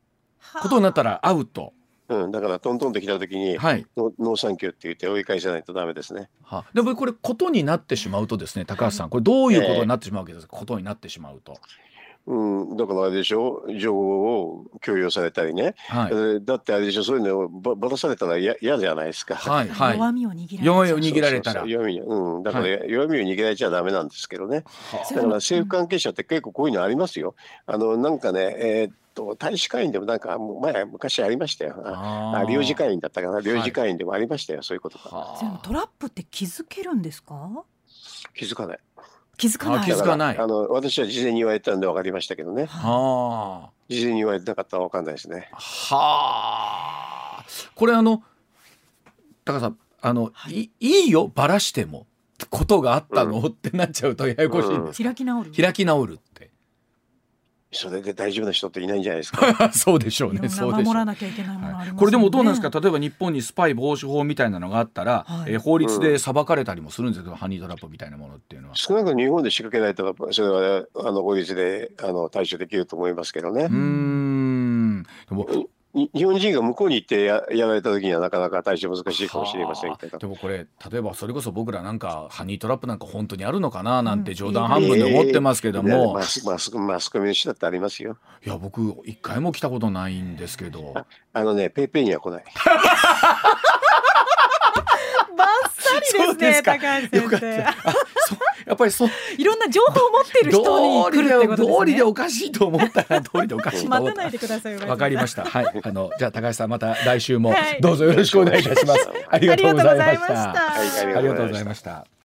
[0.63, 1.73] ことになったらアウト。
[2.09, 6.29] うん、だからトントンと来た時に、はい、ノーサンキューって言って追い返さないとダメですね。
[6.45, 11.59] はあ、でもこれことになってしまうとですね高橋さんこれどういうことになってしまうわけですか、ことになってしまうと。
[12.29, 13.65] うん、だからあれでしょ？
[13.79, 16.11] 情報を共有されたりね、はい。
[16.11, 17.05] えーだってあれでしょ？
[17.05, 19.37] そういうのをばばらされたら嫌嫌じゃないですか。
[19.37, 19.97] はいはい。
[19.97, 21.61] 弱みを握られ弱みを握られたら。
[21.61, 21.87] そうそうそう。
[21.87, 24.65] 弱みうん、だから、は弱みを握られちゃダメなんですけどね。
[25.05, 27.37] それだから政府関係者って結構こういうのありますよ。
[27.67, 31.81] あのなんかね、えーっと大使館員でもなんかもう前昔ありましたよ。
[31.87, 33.41] あ領事館員だったかな？
[33.41, 35.61] 領事館員でもありましたよ、そういうことが。
[35.63, 37.65] トラップって気づけるんですか？
[38.35, 38.79] 気づかない。
[39.37, 39.85] あ気づかない。
[39.85, 40.39] 気づかない。
[40.39, 42.67] あの私は事前に言われたんで分かりましたけどね。
[42.67, 43.71] はあ。
[43.89, 45.51] 事前に言われてなかったら分かんないですね。
[45.53, 47.45] はあ。
[47.75, 48.23] これあの
[49.45, 52.07] 高さんあの、い、いいよばらしても。
[52.51, 54.77] ことがあったの、ってなっちゃうとややこしい。
[54.77, 54.85] ん。
[54.85, 55.53] です、開き直る。
[55.57, 56.51] 開き直るって
[57.77, 59.71] それで大丈夫な人っていないんじゃないですか。
[59.75, 60.49] そうでしょうね。
[60.49, 60.95] そうでしょう。
[60.95, 62.81] 守らなきゃいけないものありますもんね、これでもどうなんですか？
[62.81, 65.53] 例えば日本にスパイ防止法みたいなのがあったら、はい。
[65.53, 68.75] えー法律で裁かれたりもするんですけど、ハニートラップみたいなものっていうのは。
[68.77, 73.65] 少なくとも日本で仕掛けられたらそれはあの法律であの対処できると思いますけどね。
[73.65, 73.69] うー。
[73.71, 75.03] ん。
[75.29, 75.67] でもに
[75.97, 80.11] 日本人が向こうに行ってややられた時にはなかなか対処難しいかもしれませんけど。
[80.11, 80.19] はあ。
[80.19, 88.19] でもこれ例えばそれこそ僕らなんかハニートラップなんか本当にあるのかななんてうん冗談半分で思ってますけども、マスマスマスコミの人だってありますよ。
[88.45, 90.93] いや僕一回も来たことないんですけど。
[91.33, 92.45] あのねペイペイには来ない。
[95.37, 97.75] バッサリですね 高橋よか先った。
[98.29, 99.09] 生やっぱりそう
[99.39, 105.45] いろんな情報を持ってる人に来るってことですね通りでおかしいと思ったら 通りでおかしいと思った待たないでくださいよわかりました。
[105.45, 109.09] はい、 あのじゃあ高橋さんまた来週もはいどうぞよろしくお願いいたします。
[109.31, 110.75] ありがとうございました。
[111.17, 112.16] ありがとうございました。